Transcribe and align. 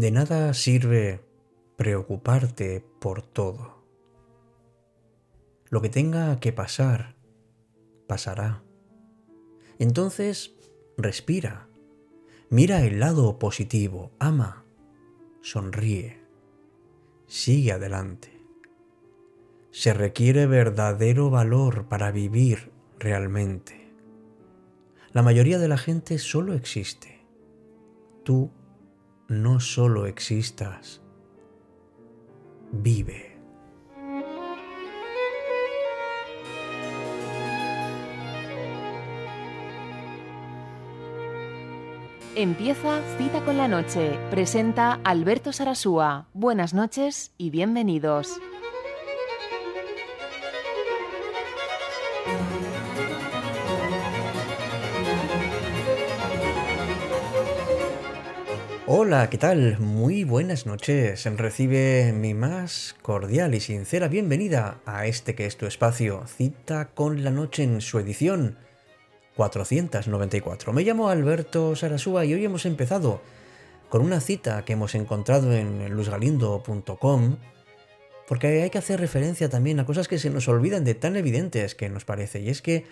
De 0.00 0.10
nada 0.10 0.54
sirve 0.54 1.20
preocuparte 1.76 2.82
por 3.00 3.20
todo. 3.20 3.84
Lo 5.68 5.82
que 5.82 5.90
tenga 5.90 6.40
que 6.40 6.54
pasar, 6.54 7.16
pasará. 8.06 8.62
Entonces, 9.78 10.54
respira, 10.96 11.68
mira 12.48 12.82
el 12.86 12.98
lado 12.98 13.38
positivo, 13.38 14.10
ama, 14.18 14.64
sonríe, 15.42 16.24
sigue 17.26 17.72
adelante. 17.72 18.42
Se 19.70 19.92
requiere 19.92 20.46
verdadero 20.46 21.28
valor 21.28 21.90
para 21.90 22.10
vivir 22.10 22.72
realmente. 22.98 23.92
La 25.12 25.20
mayoría 25.20 25.58
de 25.58 25.68
la 25.68 25.76
gente 25.76 26.16
solo 26.16 26.54
existe. 26.54 27.20
Tú 28.24 28.50
no 29.30 29.60
solo 29.60 30.06
existas, 30.06 31.00
vive. 32.72 33.38
Empieza 42.34 43.00
Cita 43.18 43.40
con 43.44 43.56
la 43.56 43.68
Noche. 43.68 44.18
Presenta 44.30 44.98
Alberto 45.04 45.52
Sarasúa. 45.52 46.26
Buenas 46.32 46.74
noches 46.74 47.32
y 47.38 47.50
bienvenidos. 47.50 48.40
Hola, 59.02 59.30
¿qué 59.30 59.38
tal? 59.38 59.78
Muy 59.80 60.24
buenas 60.24 60.66
noches. 60.66 61.24
Recibe 61.24 62.12
mi 62.12 62.34
más 62.34 62.94
cordial 63.00 63.54
y 63.54 63.60
sincera 63.60 64.08
bienvenida 64.08 64.82
a 64.84 65.06
este 65.06 65.34
que 65.34 65.46
es 65.46 65.56
tu 65.56 65.64
espacio, 65.64 66.26
Cita 66.26 66.90
con 66.90 67.24
la 67.24 67.30
Noche 67.30 67.62
en 67.62 67.80
su 67.80 67.98
edición 67.98 68.58
494. 69.36 70.74
Me 70.74 70.82
llamo 70.82 71.08
Alberto 71.08 71.74
Sarasúa 71.76 72.26
y 72.26 72.34
hoy 72.34 72.44
hemos 72.44 72.66
empezado 72.66 73.22
con 73.88 74.02
una 74.02 74.20
cita 74.20 74.66
que 74.66 74.74
hemos 74.74 74.94
encontrado 74.94 75.54
en 75.54 75.88
luzgalindo.com 75.94 77.38
porque 78.28 78.62
hay 78.62 78.68
que 78.68 78.78
hacer 78.78 79.00
referencia 79.00 79.48
también 79.48 79.80
a 79.80 79.86
cosas 79.86 80.08
que 80.08 80.18
se 80.18 80.28
nos 80.28 80.46
olvidan 80.46 80.84
de 80.84 80.94
tan 80.94 81.16
evidentes 81.16 81.74
que 81.74 81.88
nos 81.88 82.04
parece. 82.04 82.40
Y 82.40 82.50
es 82.50 82.60
que 82.60 82.84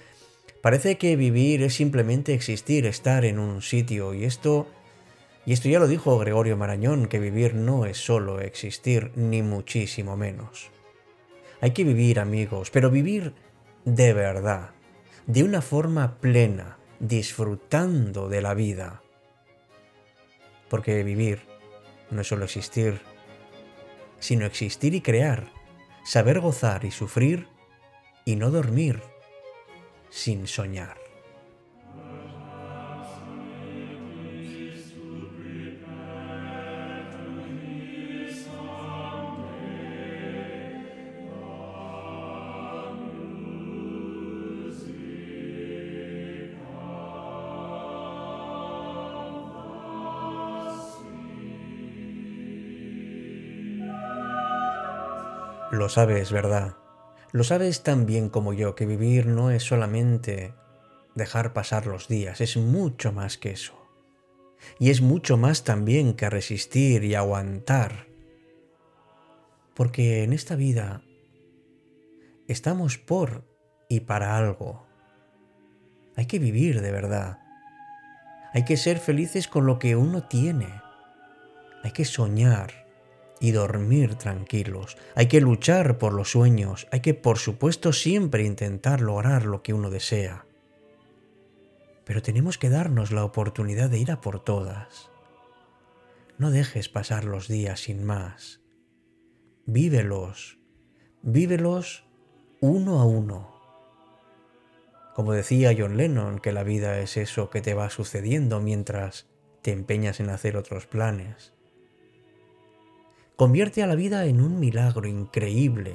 parece 0.63 0.97
que 0.97 1.17
vivir 1.17 1.63
es 1.63 1.75
simplemente 1.75 2.33
existir, 2.33 2.87
estar 2.87 3.27
en 3.27 3.39
un 3.39 3.61
sitio 3.61 4.15
y 4.15 4.25
esto 4.25 4.69
y 5.49 5.55
esto 5.55 5.71
ya 5.71 5.79
lo 5.79 5.89
dijo 5.89 6.19
Gregorio 6.19 6.59
Marañón, 6.59 7.07
que 7.07 7.19
vivir 7.19 7.55
no 7.55 7.87
es 7.87 7.97
solo 7.97 8.39
existir, 8.39 9.13
ni 9.15 9.41
muchísimo 9.41 10.15
menos. 10.15 10.69
Hay 11.63 11.71
que 11.71 11.85
vivir, 11.85 12.21
amigos, 12.21 12.71
pero 12.71 12.91
vivir 12.91 13.33
de 13.87 14.13
verdad, 14.13 14.73
de 15.27 15.45
una 15.45 15.63
forma 15.63 16.21
plena, 16.21 16.77
disfrutando 17.01 18.29
de 18.29 18.43
la 18.43 18.53
vida. 18.53 19.01
Porque 20.69 21.03
vivir 21.03 21.41
no 22.11 22.21
es 22.21 22.27
solo 22.27 22.45
existir, 22.45 23.01
sino 24.19 24.45
existir 24.45 24.95
y 24.95 25.01
crear, 25.01 25.51
saber 26.05 26.41
gozar 26.41 26.85
y 26.85 26.91
sufrir 26.91 27.49
y 28.27 28.37
no 28.37 28.51
dormir 28.51 29.01
sin 30.11 30.47
soñar. 30.47 31.08
Lo 55.71 55.91
sabes, 55.91 56.33
¿verdad? 56.33 56.77
Lo 57.31 57.45
sabes 57.45 57.83
tan 57.83 58.07
bien 58.07 58.31
como 58.31 58.55
yo 58.55 58.75
que 58.75 58.87
vivir 58.87 59.27
no 59.27 59.51
es 59.51 59.63
solamente 59.63 60.55
dejar 61.15 61.53
pasar 61.53 61.87
los 61.87 62.09
días, 62.09 62.41
es 62.41 62.57
mucho 62.57 63.13
más 63.13 63.37
que 63.37 63.51
eso. 63.51 63.75
Y 64.79 64.89
es 64.89 65.03
mucho 65.03 65.37
más 65.37 65.65
también 65.65 66.15
que 66.15 66.31
resistir 66.31 67.05
y 67.05 67.15
aguantar. 67.15 68.07
Porque 69.75 70.25
en 70.25 70.33
esta 70.33 70.57
vida 70.57 71.03
estamos 72.49 72.97
por 72.97 73.45
y 73.91 74.01
para 74.01 74.39
algo. 74.39 74.87
Hay 76.17 76.25
que 76.25 76.39
vivir 76.39 76.81
de 76.81 76.93
verdad. 76.93 77.41
Hay 78.55 78.65
que 78.65 78.79
ser 78.79 78.99
felices 78.99 79.49
con 79.49 79.67
lo 79.67 79.79
que 79.79 79.97
uno 79.97 80.27
tiene. 80.27 80.81
Hay 81.85 81.93
que 81.93 82.07
soñar 82.07 82.88
y 83.41 83.53
dormir 83.53 84.17
tranquilos. 84.17 84.97
Hay 85.15 85.27
que 85.29 85.41
luchar 85.41 85.99
por 85.99 86.13
los 86.13 86.31
sueños, 86.31 86.87
hay 86.91 87.01
que 87.01 87.15
por 87.15 87.39
supuesto 87.39 87.93
siempre 87.93 88.45
intentar 88.45 89.01
lograr 89.01 89.45
lo 89.45 89.63
que 89.63 89.75
uno 89.75 89.91
desea. 89.91 90.47
Pero 92.05 92.23
tenemos 92.23 92.59
que 92.59 92.71
darnos 92.71 93.13
la 93.13 93.25
oportunidad 93.25 93.91
de 93.91 93.99
ir 93.99 94.11
a 94.11 94.21
por 94.21 94.43
todas. 94.43 95.11
No 96.39 96.51
dejes 96.51 96.89
pasar 96.89 97.25
los 97.25 97.49
días 97.49 97.81
sin 97.81 98.05
más. 98.05 98.61
Vívelos, 99.67 100.59
vívelos 101.23 102.05
uno 102.61 103.01
a 103.01 103.05
uno. 103.05 103.59
Como 105.15 105.33
decía 105.33 105.75
John 105.77 105.97
Lennon, 105.97 106.39
que 106.39 106.53
la 106.53 106.63
vida 106.63 107.01
es 107.01 107.17
eso 107.17 107.51
que 107.51 107.61
te 107.61 107.75
va 107.75 107.91
sucediendo 107.91 108.61
mientras 108.61 109.27
te 109.63 109.73
empeñas 109.73 110.21
en 110.21 110.31
hacer 110.31 110.57
otros 110.57 110.87
planes. 110.87 111.58
Convierte 113.39 113.85
a 113.85 113.87
la 113.87 113.95
vida 113.95 114.25
en 114.25 114.41
un 114.41 114.59
milagro 114.59 115.07
increíble 115.07 115.95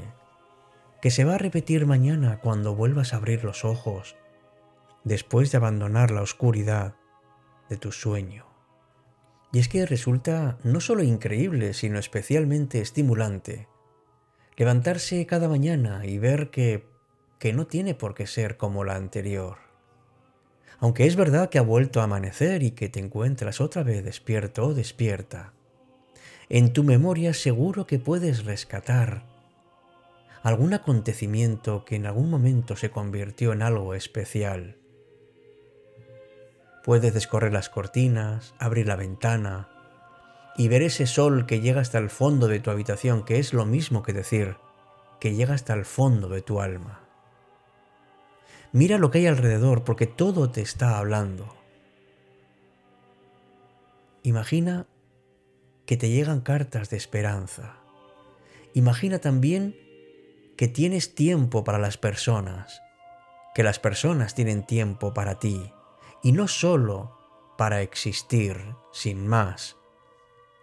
que 1.02 1.12
se 1.12 1.26
va 1.26 1.36
a 1.36 1.38
repetir 1.38 1.86
mañana 1.86 2.40
cuando 2.40 2.74
vuelvas 2.74 3.12
a 3.12 3.18
abrir 3.18 3.44
los 3.44 3.66
ojos 3.66 4.16
después 5.04 5.52
de 5.52 5.58
abandonar 5.58 6.10
la 6.12 6.22
oscuridad 6.22 6.96
de 7.68 7.76
tu 7.76 7.92
sueño. 7.92 8.46
Y 9.52 9.60
es 9.60 9.68
que 9.68 9.86
resulta 9.86 10.58
no 10.64 10.80
solo 10.80 11.04
increíble, 11.04 11.74
sino 11.74 12.00
especialmente 12.00 12.80
estimulante 12.80 13.68
levantarse 14.56 15.26
cada 15.26 15.50
mañana 15.50 16.06
y 16.06 16.20
ver 16.20 16.50
que, 16.50 16.88
que 17.40 17.52
no 17.52 17.68
tiene 17.68 17.94
por 17.94 18.14
qué 18.14 18.26
ser 18.26 18.56
como 18.56 18.86
la 18.86 18.96
anterior. 18.96 19.58
Aunque 20.80 21.08
es 21.08 21.18
verdad 21.18 21.50
que 21.50 21.60
ha 21.60 21.62
vuelto 21.62 22.00
a 22.00 22.06
amanecer 22.06 22.64
y 22.64 22.72
que 22.72 22.88
te 22.88 23.02
encuentras 23.02 23.60
otra 23.60 23.84
vez 23.84 24.02
despierto 24.02 24.68
o 24.68 24.74
despierta, 24.74 25.52
en 26.54 26.72
tu 26.72 26.84
memoria 26.84 27.34
seguro 27.34 27.88
que 27.88 27.98
puedes 27.98 28.46
rescatar 28.46 29.24
algún 30.44 30.76
acontecimiento 30.76 31.84
que 31.84 31.96
en 31.96 32.06
algún 32.06 32.30
momento 32.30 32.76
se 32.76 32.92
convirtió 32.92 33.54
en 33.54 33.64
algo 33.64 33.96
especial. 33.96 34.78
Puedes 36.84 37.12
descorrer 37.12 37.54
las 37.54 37.70
cortinas, 37.70 38.54
abrir 38.60 38.88
la 38.88 38.96
ventana 38.96 39.68
y 40.56 40.68
ver 40.68 40.84
ese 40.84 41.08
sol 41.08 41.48
que 41.48 41.60
llega 41.60 41.82
hasta 41.82 41.98
el 41.98 42.12
fondo 42.12 42.48
de 42.48 42.60
tu 42.60 42.70
habitación, 42.70 43.26
que 43.26 43.40
es 43.40 43.52
lo 43.52 43.66
mismo 43.66 44.04
que 44.04 44.14
decir 44.14 44.58
que 45.20 45.34
llega 45.34 45.56
hasta 45.56 45.74
el 45.74 45.86
fondo 45.86 46.30
de 46.30 46.44
tu 46.44 46.62
alma. 46.62 47.00
Mira 48.74 49.00
lo 49.00 49.10
que 49.10 49.18
hay 49.18 49.26
alrededor 49.26 49.84
porque 49.84 50.06
todo 50.06 50.52
te 50.52 50.62
está 50.62 51.00
hablando. 51.00 51.56
Imagina 54.22 54.86
que 55.86 55.98
te 55.98 56.10
llegan 56.10 56.42
cartas 56.42 56.90
de 56.90 56.98
esperanza. 56.98 57.78
Imagina 58.74 59.20
también 59.20 59.76
que 60.58 60.68
tienes 60.68 61.16
tiempo 61.16 61.64
para 61.64 61.80
las 61.80 61.98
personas, 61.98 62.82
que 63.54 63.64
las 63.64 63.80
personas 63.80 64.36
tienen 64.36 64.66
tiempo 64.66 65.14
para 65.14 65.40
ti, 65.40 65.74
y 66.22 66.32
no 66.32 66.48
solo 66.48 67.18
para 67.58 67.82
existir 67.82 68.76
sin 68.92 69.28
más, 69.28 69.78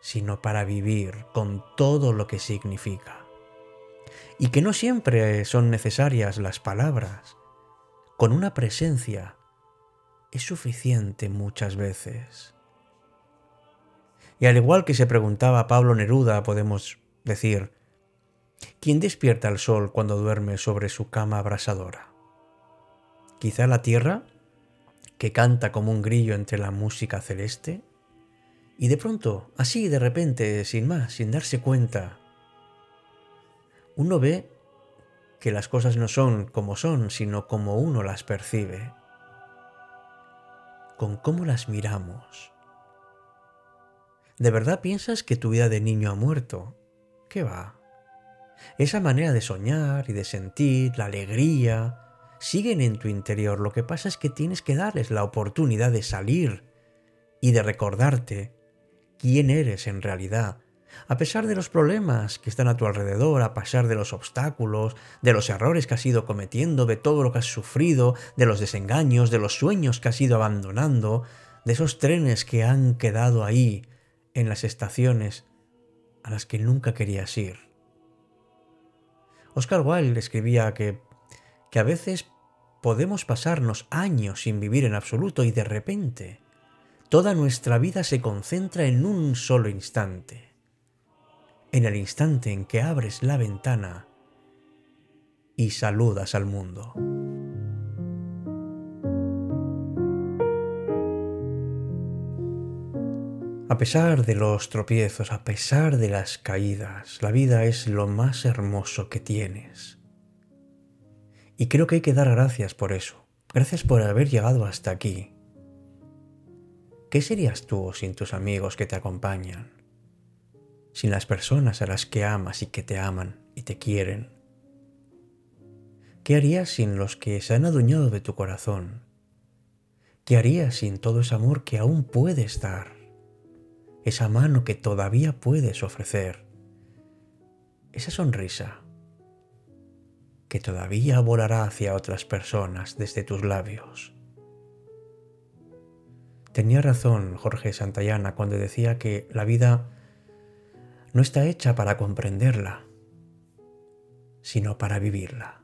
sino 0.00 0.40
para 0.40 0.64
vivir 0.64 1.26
con 1.32 1.62
todo 1.76 2.12
lo 2.12 2.26
que 2.26 2.38
significa. 2.38 3.26
Y 4.38 4.48
que 4.48 4.62
no 4.62 4.72
siempre 4.72 5.44
son 5.44 5.70
necesarias 5.70 6.38
las 6.38 6.58
palabras, 6.60 7.36
con 8.16 8.32
una 8.32 8.54
presencia 8.54 9.36
es 10.32 10.42
suficiente 10.42 11.28
muchas 11.28 11.76
veces. 11.76 12.54
Y 14.40 14.46
al 14.46 14.56
igual 14.56 14.86
que 14.86 14.94
se 14.94 15.06
preguntaba 15.06 15.66
Pablo 15.66 15.94
Neruda, 15.94 16.42
podemos 16.42 16.98
decir, 17.24 17.72
¿quién 18.80 18.98
despierta 18.98 19.48
al 19.48 19.58
sol 19.58 19.92
cuando 19.92 20.16
duerme 20.16 20.56
sobre 20.56 20.88
su 20.88 21.10
cama 21.10 21.38
abrasadora? 21.38 22.10
Quizá 23.38 23.66
la 23.66 23.82
tierra, 23.82 24.24
que 25.18 25.32
canta 25.32 25.72
como 25.72 25.92
un 25.92 26.00
grillo 26.00 26.34
entre 26.34 26.58
la 26.58 26.70
música 26.70 27.20
celeste, 27.20 27.82
Y 28.78 28.88
de 28.88 28.96
pronto, 28.96 29.50
así 29.58 29.88
de 29.88 29.98
repente, 29.98 30.64
sin 30.64 30.88
más, 30.88 31.12
sin 31.12 31.30
darse 31.30 31.60
cuenta, 31.60 32.18
uno 33.94 34.18
ve 34.18 34.50
que 35.38 35.52
las 35.52 35.68
cosas 35.68 35.98
no 35.98 36.08
son 36.08 36.46
como 36.46 36.76
son, 36.76 37.10
sino 37.10 37.46
como 37.46 37.76
uno 37.76 38.02
las 38.02 38.24
percibe, 38.24 38.94
con 40.96 41.18
cómo 41.18 41.44
las 41.44 41.68
miramos. 41.68 42.49
¿De 44.40 44.50
verdad 44.50 44.80
piensas 44.80 45.22
que 45.22 45.36
tu 45.36 45.50
vida 45.50 45.68
de 45.68 45.82
niño 45.82 46.10
ha 46.10 46.14
muerto? 46.14 46.74
¿Qué 47.28 47.42
va? 47.42 47.78
Esa 48.78 48.98
manera 48.98 49.34
de 49.34 49.42
soñar 49.42 50.08
y 50.08 50.14
de 50.14 50.24
sentir, 50.24 50.96
la 50.96 51.04
alegría, 51.04 51.98
siguen 52.38 52.80
en 52.80 52.98
tu 52.98 53.08
interior. 53.08 53.60
Lo 53.60 53.70
que 53.70 53.82
pasa 53.82 54.08
es 54.08 54.16
que 54.16 54.30
tienes 54.30 54.62
que 54.62 54.76
darles 54.76 55.10
la 55.10 55.24
oportunidad 55.24 55.92
de 55.92 56.02
salir 56.02 56.64
y 57.42 57.52
de 57.52 57.62
recordarte 57.62 58.54
quién 59.18 59.50
eres 59.50 59.86
en 59.86 60.00
realidad. 60.00 60.56
A 61.06 61.18
pesar 61.18 61.46
de 61.46 61.54
los 61.54 61.68
problemas 61.68 62.38
que 62.38 62.48
están 62.48 62.66
a 62.66 62.78
tu 62.78 62.86
alrededor, 62.86 63.42
a 63.42 63.52
pesar 63.52 63.88
de 63.88 63.94
los 63.94 64.14
obstáculos, 64.14 64.96
de 65.20 65.34
los 65.34 65.50
errores 65.50 65.86
que 65.86 65.92
has 65.92 66.06
ido 66.06 66.24
cometiendo, 66.24 66.86
de 66.86 66.96
todo 66.96 67.22
lo 67.22 67.30
que 67.30 67.40
has 67.40 67.52
sufrido, 67.52 68.14
de 68.38 68.46
los 68.46 68.58
desengaños, 68.58 69.30
de 69.30 69.38
los 69.38 69.58
sueños 69.58 70.00
que 70.00 70.08
has 70.08 70.20
ido 70.22 70.36
abandonando, 70.36 71.24
de 71.66 71.74
esos 71.74 71.98
trenes 71.98 72.46
que 72.46 72.64
han 72.64 72.94
quedado 72.94 73.44
ahí 73.44 73.84
en 74.34 74.48
las 74.48 74.64
estaciones 74.64 75.44
a 76.22 76.30
las 76.30 76.46
que 76.46 76.58
nunca 76.58 76.94
querías 76.94 77.36
ir. 77.38 77.70
Oscar 79.54 79.80
Wilde 79.80 80.18
escribía 80.18 80.72
que, 80.74 81.00
que 81.70 81.78
a 81.78 81.82
veces 81.82 82.26
podemos 82.82 83.24
pasarnos 83.24 83.86
años 83.90 84.42
sin 84.42 84.60
vivir 84.60 84.84
en 84.84 84.94
absoluto 84.94 85.44
y 85.44 85.50
de 85.50 85.64
repente 85.64 86.40
toda 87.08 87.34
nuestra 87.34 87.78
vida 87.78 88.04
se 88.04 88.20
concentra 88.20 88.84
en 88.84 89.04
un 89.04 89.34
solo 89.34 89.68
instante, 89.68 90.54
en 91.72 91.84
el 91.84 91.96
instante 91.96 92.52
en 92.52 92.64
que 92.64 92.82
abres 92.82 93.22
la 93.22 93.36
ventana 93.36 94.06
y 95.56 95.70
saludas 95.70 96.34
al 96.34 96.46
mundo. 96.46 96.94
A 103.70 103.78
pesar 103.78 104.26
de 104.26 104.34
los 104.34 104.68
tropiezos, 104.68 105.30
a 105.30 105.44
pesar 105.44 105.96
de 105.96 106.08
las 106.08 106.38
caídas, 106.38 107.22
la 107.22 107.30
vida 107.30 107.62
es 107.66 107.86
lo 107.86 108.08
más 108.08 108.44
hermoso 108.44 109.08
que 109.08 109.20
tienes. 109.20 110.00
Y 111.56 111.68
creo 111.68 111.86
que 111.86 111.94
hay 111.94 112.00
que 112.00 112.12
dar 112.12 112.28
gracias 112.28 112.74
por 112.74 112.92
eso. 112.92 113.28
Gracias 113.54 113.84
por 113.84 114.02
haber 114.02 114.28
llegado 114.28 114.64
hasta 114.64 114.90
aquí. 114.90 115.36
¿Qué 117.12 117.22
serías 117.22 117.68
tú 117.68 117.92
sin 117.94 118.16
tus 118.16 118.34
amigos 118.34 118.74
que 118.74 118.86
te 118.86 118.96
acompañan? 118.96 119.70
Sin 120.92 121.12
las 121.12 121.26
personas 121.26 121.80
a 121.80 121.86
las 121.86 122.06
que 122.06 122.24
amas 122.24 122.62
y 122.62 122.66
que 122.66 122.82
te 122.82 122.98
aman 122.98 123.38
y 123.54 123.62
te 123.62 123.78
quieren. 123.78 124.32
¿Qué 126.24 126.34
harías 126.34 126.70
sin 126.70 126.96
los 126.96 127.16
que 127.16 127.40
se 127.40 127.54
han 127.54 127.64
adueñado 127.64 128.10
de 128.10 128.20
tu 128.20 128.34
corazón? 128.34 129.04
¿Qué 130.24 130.36
harías 130.36 130.74
sin 130.74 130.98
todo 130.98 131.20
ese 131.20 131.36
amor 131.36 131.62
que 131.62 131.78
aún 131.78 132.02
puedes 132.02 132.60
dar? 132.60 132.99
Esa 134.04 134.28
mano 134.28 134.64
que 134.64 134.74
todavía 134.74 135.40
puedes 135.40 135.82
ofrecer, 135.82 136.46
esa 137.92 138.10
sonrisa 138.10 138.80
que 140.48 140.58
todavía 140.58 141.20
volará 141.20 141.62
hacia 141.62 141.94
otras 141.94 142.24
personas 142.24 142.98
desde 142.98 143.22
tus 143.22 143.44
labios. 143.44 144.12
Tenía 146.52 146.82
razón 146.82 147.36
Jorge 147.36 147.72
Santayana 147.72 148.34
cuando 148.34 148.58
decía 148.58 148.98
que 148.98 149.28
la 149.30 149.44
vida 149.44 149.88
no 151.12 151.22
está 151.22 151.44
hecha 151.46 151.76
para 151.76 151.96
comprenderla, 151.96 152.84
sino 154.42 154.76
para 154.76 154.98
vivirla. 154.98 155.60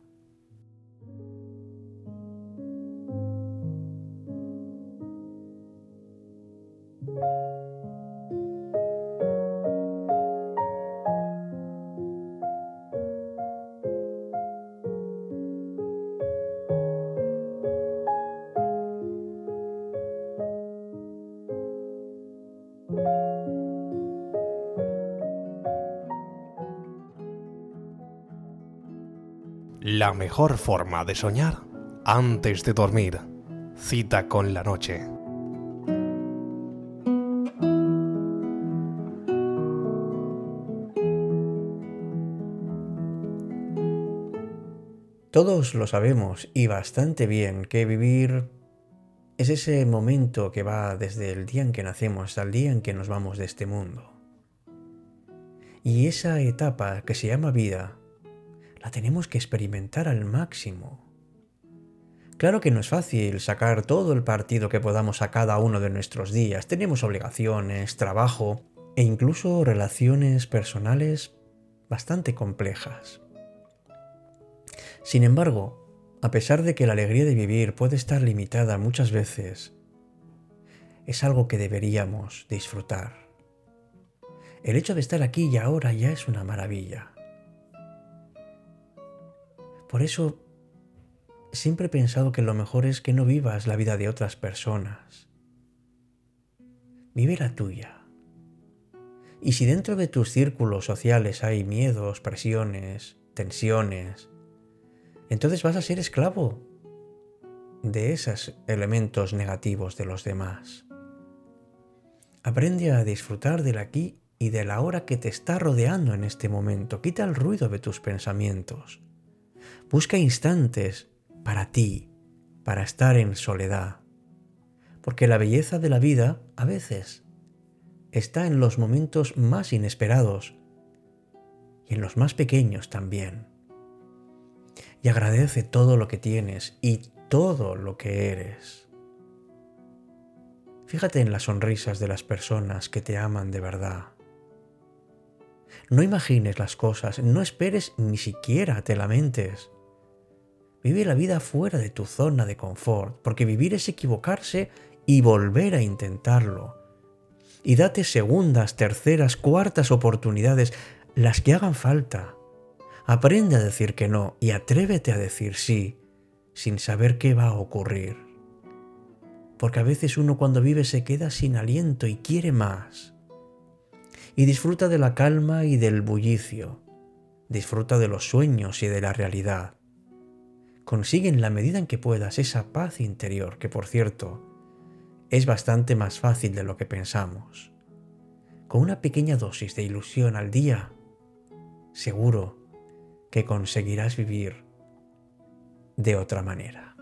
La 29.99 30.13
mejor 30.13 30.59
forma 30.59 31.07
de 31.07 31.15
soñar 31.15 31.63
antes 32.05 32.65
de 32.65 32.75
dormir. 32.75 33.19
Cita 33.79 34.29
con 34.29 34.53
la 34.53 34.63
noche. 34.63 35.01
Todos 45.31 45.75
lo 45.75 45.87
sabemos 45.87 46.51
y 46.53 46.67
bastante 46.67 47.27
bien 47.27 47.65
que 47.65 47.87
vivir 47.87 48.51
es 49.39 49.49
ese 49.49 49.87
momento 49.87 50.53
que 50.53 50.63
va 50.63 50.99
desde 50.99 51.33
el 51.33 51.47
día 51.47 51.63
en 51.63 51.73
que 51.73 51.83
nacemos 51.83 52.25
hasta 52.25 52.43
el 52.43 52.51
día 52.51 52.71
en 52.71 52.83
que 52.83 52.93
nos 52.93 53.09
vamos 53.09 53.39
de 53.39 53.47
este 53.47 53.65
mundo. 53.65 54.13
Y 55.83 56.07
esa 56.07 56.39
etapa 56.43 57.01
que 57.01 57.15
se 57.15 57.29
llama 57.29 57.51
vida 57.51 57.97
la 58.87 58.93
tenemos 58.93 59.27
que 59.27 59.37
experimentar 59.37 60.07
al 60.07 60.25
máximo. 60.25 61.05
Claro 62.37 62.61
que 62.61 62.71
no 62.71 62.79
es 62.79 62.89
fácil 62.89 63.41
sacar 63.41 63.85
todo 63.85 64.13
el 64.13 64.23
partido 64.23 64.69
que 64.69 64.79
podamos 64.79 65.23
a 65.23 65.33
cada 65.33 65.59
uno 65.59 65.81
de 65.81 65.91
nuestros 65.91 66.31
días. 66.31 66.69
Tenemos 66.69 67.03
obligaciones, 67.03 67.97
trabajo 67.97 68.63
e 68.95 69.03
incluso 69.03 69.65
relaciones 69.65 70.47
personales 70.47 71.35
bastante 71.89 72.37
complejas. 72.37 73.23
Sin 75.03 75.25
embargo, 75.25 76.17
a 76.23 76.31
pesar 76.31 76.63
de 76.63 76.77
que 76.77 76.87
la 76.87 76.93
alegría 76.93 77.25
de 77.25 77.35
vivir 77.35 77.75
puede 77.75 77.97
estar 77.97 78.23
limitada 78.23 78.79
muchas 78.79 79.11
veces, 79.11 79.75
es 81.07 81.25
algo 81.25 81.49
que 81.49 81.59
deberíamos 81.59 82.47
disfrutar. 82.49 83.27
El 84.63 84.77
hecho 84.77 84.95
de 84.95 85.01
estar 85.01 85.23
aquí 85.23 85.49
y 85.49 85.57
ahora 85.57 85.93
ya 85.93 86.13
es 86.13 86.29
una 86.29 86.45
maravilla. 86.45 87.16
Por 89.97 90.03
eso 90.03 90.39
siempre 91.53 91.87
he 91.87 91.89
pensado 91.89 92.31
que 92.31 92.43
lo 92.43 92.53
mejor 92.53 92.85
es 92.85 93.01
que 93.01 93.15
no 93.15 93.25
vivas 93.25 93.67
la 93.67 93.77
vida 93.77 93.97
de 93.97 94.11
otras 94.11 94.37
personas. 94.37 95.31
Vive 97.15 97.39
la 97.39 97.55
tuya. 97.55 98.05
Y 99.41 99.53
si 99.53 99.65
dentro 99.65 99.97
de 99.97 100.07
tus 100.07 100.33
círculos 100.33 100.85
sociales 100.85 101.43
hay 101.43 101.65
miedos, 101.65 102.21
presiones, 102.21 103.17
tensiones, 103.33 104.29
entonces 105.31 105.63
vas 105.63 105.77
a 105.77 105.81
ser 105.81 105.99
esclavo 105.99 106.61
de 107.83 108.13
esos 108.13 108.55
elementos 108.67 109.33
negativos 109.33 109.97
de 109.97 110.05
los 110.05 110.25
demás. 110.25 110.85
Aprende 112.43 112.93
a 112.93 113.03
disfrutar 113.03 113.63
del 113.63 113.79
aquí 113.79 114.21
y 114.39 114.51
de 114.51 114.67
la 114.67 114.79
hora 114.83 115.07
que 115.07 115.17
te 115.17 115.31
está 115.31 115.59
rodeando 115.59 116.13
en 116.13 116.23
este 116.23 116.51
momento. 116.51 117.01
Quita 117.01 117.25
el 117.25 117.35
ruido 117.35 117.71
de 117.71 117.79
tus 117.79 118.01
pensamientos. 118.01 119.06
Busca 119.91 120.19
instantes 120.19 121.09
para 121.45 121.71
ti, 121.71 122.11
para 122.65 122.83
estar 122.83 123.17
en 123.17 123.37
soledad. 123.37 124.01
Porque 125.01 125.29
la 125.29 125.39
belleza 125.39 125.79
de 125.79 125.89
la 125.89 125.99
vida, 125.99 126.41
a 126.57 126.65
veces, 126.65 127.25
está 128.11 128.47
en 128.47 128.59
los 128.59 128.79
momentos 128.79 129.37
más 129.37 129.73
inesperados 129.73 130.57
y 131.87 131.95
en 131.95 132.01
los 132.01 132.17
más 132.17 132.35
pequeños 132.35 132.91
también. 132.91 133.47
Y 135.03 135.09
agradece 135.09 135.63
todo 135.63 135.97
lo 135.97 136.09
que 136.09 136.19
tienes 136.19 136.79
y 136.81 137.13
todo 137.29 137.77
lo 137.77 137.97
que 137.97 138.31
eres. 138.31 138.89
Fíjate 140.87 141.21
en 141.21 141.31
las 141.31 141.45
sonrisas 141.45 141.99
de 141.99 142.09
las 142.09 142.23
personas 142.23 142.89
que 142.89 143.01
te 143.01 143.19
aman 143.19 143.51
de 143.51 143.61
verdad. 143.61 144.16
No 145.91 146.03
imagines 146.03 146.59
las 146.59 146.77
cosas, 146.77 147.19
no 147.19 147.43
esperes 147.43 147.93
ni 147.97 148.17
siquiera 148.17 148.83
te 148.83 148.97
lamentes. 148.97 149.71
Vive 150.83 151.05
la 151.05 151.15
vida 151.15 151.41
fuera 151.41 151.79
de 151.79 151.91
tu 151.91 152.05
zona 152.07 152.47
de 152.47 152.57
confort, 152.57 153.21
porque 153.23 153.45
vivir 153.45 153.75
es 153.75 153.89
equivocarse 153.89 154.71
y 155.05 155.21
volver 155.21 155.75
a 155.75 155.83
intentarlo. 155.83 156.77
Y 157.65 157.75
date 157.77 158.05
segundas, 158.05 158.77
terceras, 158.77 159.37
cuartas 159.37 159.91
oportunidades, 159.91 160.73
las 161.15 161.41
que 161.41 161.55
hagan 161.55 161.75
falta. 161.75 162.35
Aprende 163.07 163.57
a 163.57 163.61
decir 163.61 163.95
que 163.95 164.09
no 164.09 164.37
y 164.41 164.51
atrévete 164.51 165.13
a 165.13 165.19
decir 165.19 165.57
sí, 165.57 165.99
sin 166.55 166.79
saber 166.79 167.19
qué 167.19 167.35
va 167.35 167.47
a 167.47 167.55
ocurrir. 167.55 168.17
porque 169.59 169.81
a 169.81 169.85
veces 169.85 170.19
uno 170.19 170.37
cuando 170.37 170.61
vive 170.61 170.85
se 170.85 171.05
queda 171.05 171.31
sin 171.31 171.57
aliento 171.57 172.07
y 172.07 172.17
quiere 172.17 172.53
más. 172.53 173.16
Y 174.37 174.45
disfruta 174.45 174.89
de 174.89 174.99
la 174.99 175.15
calma 175.15 175.65
y 175.65 175.79
del 175.79 176.03
bullicio, 176.03 176.83
disfruta 177.49 177.99
de 177.99 178.07
los 178.07 178.29
sueños 178.29 178.83
y 178.83 178.87
de 178.87 179.01
la 179.01 179.15
realidad. 179.15 179.77
Consigue 180.85 181.29
en 181.29 181.41
la 181.41 181.49
medida 181.49 181.79
en 181.79 181.87
que 181.87 181.97
puedas 181.99 182.39
esa 182.39 182.73
paz 182.73 183.01
interior, 183.01 183.59
que 183.59 183.71
por 183.71 183.87
cierto, 183.87 184.47
es 185.31 185.47
bastante 185.47 185.97
más 185.97 186.21
fácil 186.21 186.55
de 186.55 186.65
lo 186.65 186.77
que 186.77 186.85
pensamos. 186.85 187.73
Con 188.69 188.83
una 188.83 189.01
pequeña 189.01 189.37
dosis 189.37 189.75
de 189.75 189.85
ilusión 189.85 190.37
al 190.37 190.51
día, 190.51 190.93
seguro 191.95 192.59
que 193.31 193.45
conseguirás 193.45 194.17
vivir 194.17 194.65
de 195.97 196.17
otra 196.17 196.43
manera. 196.43 196.96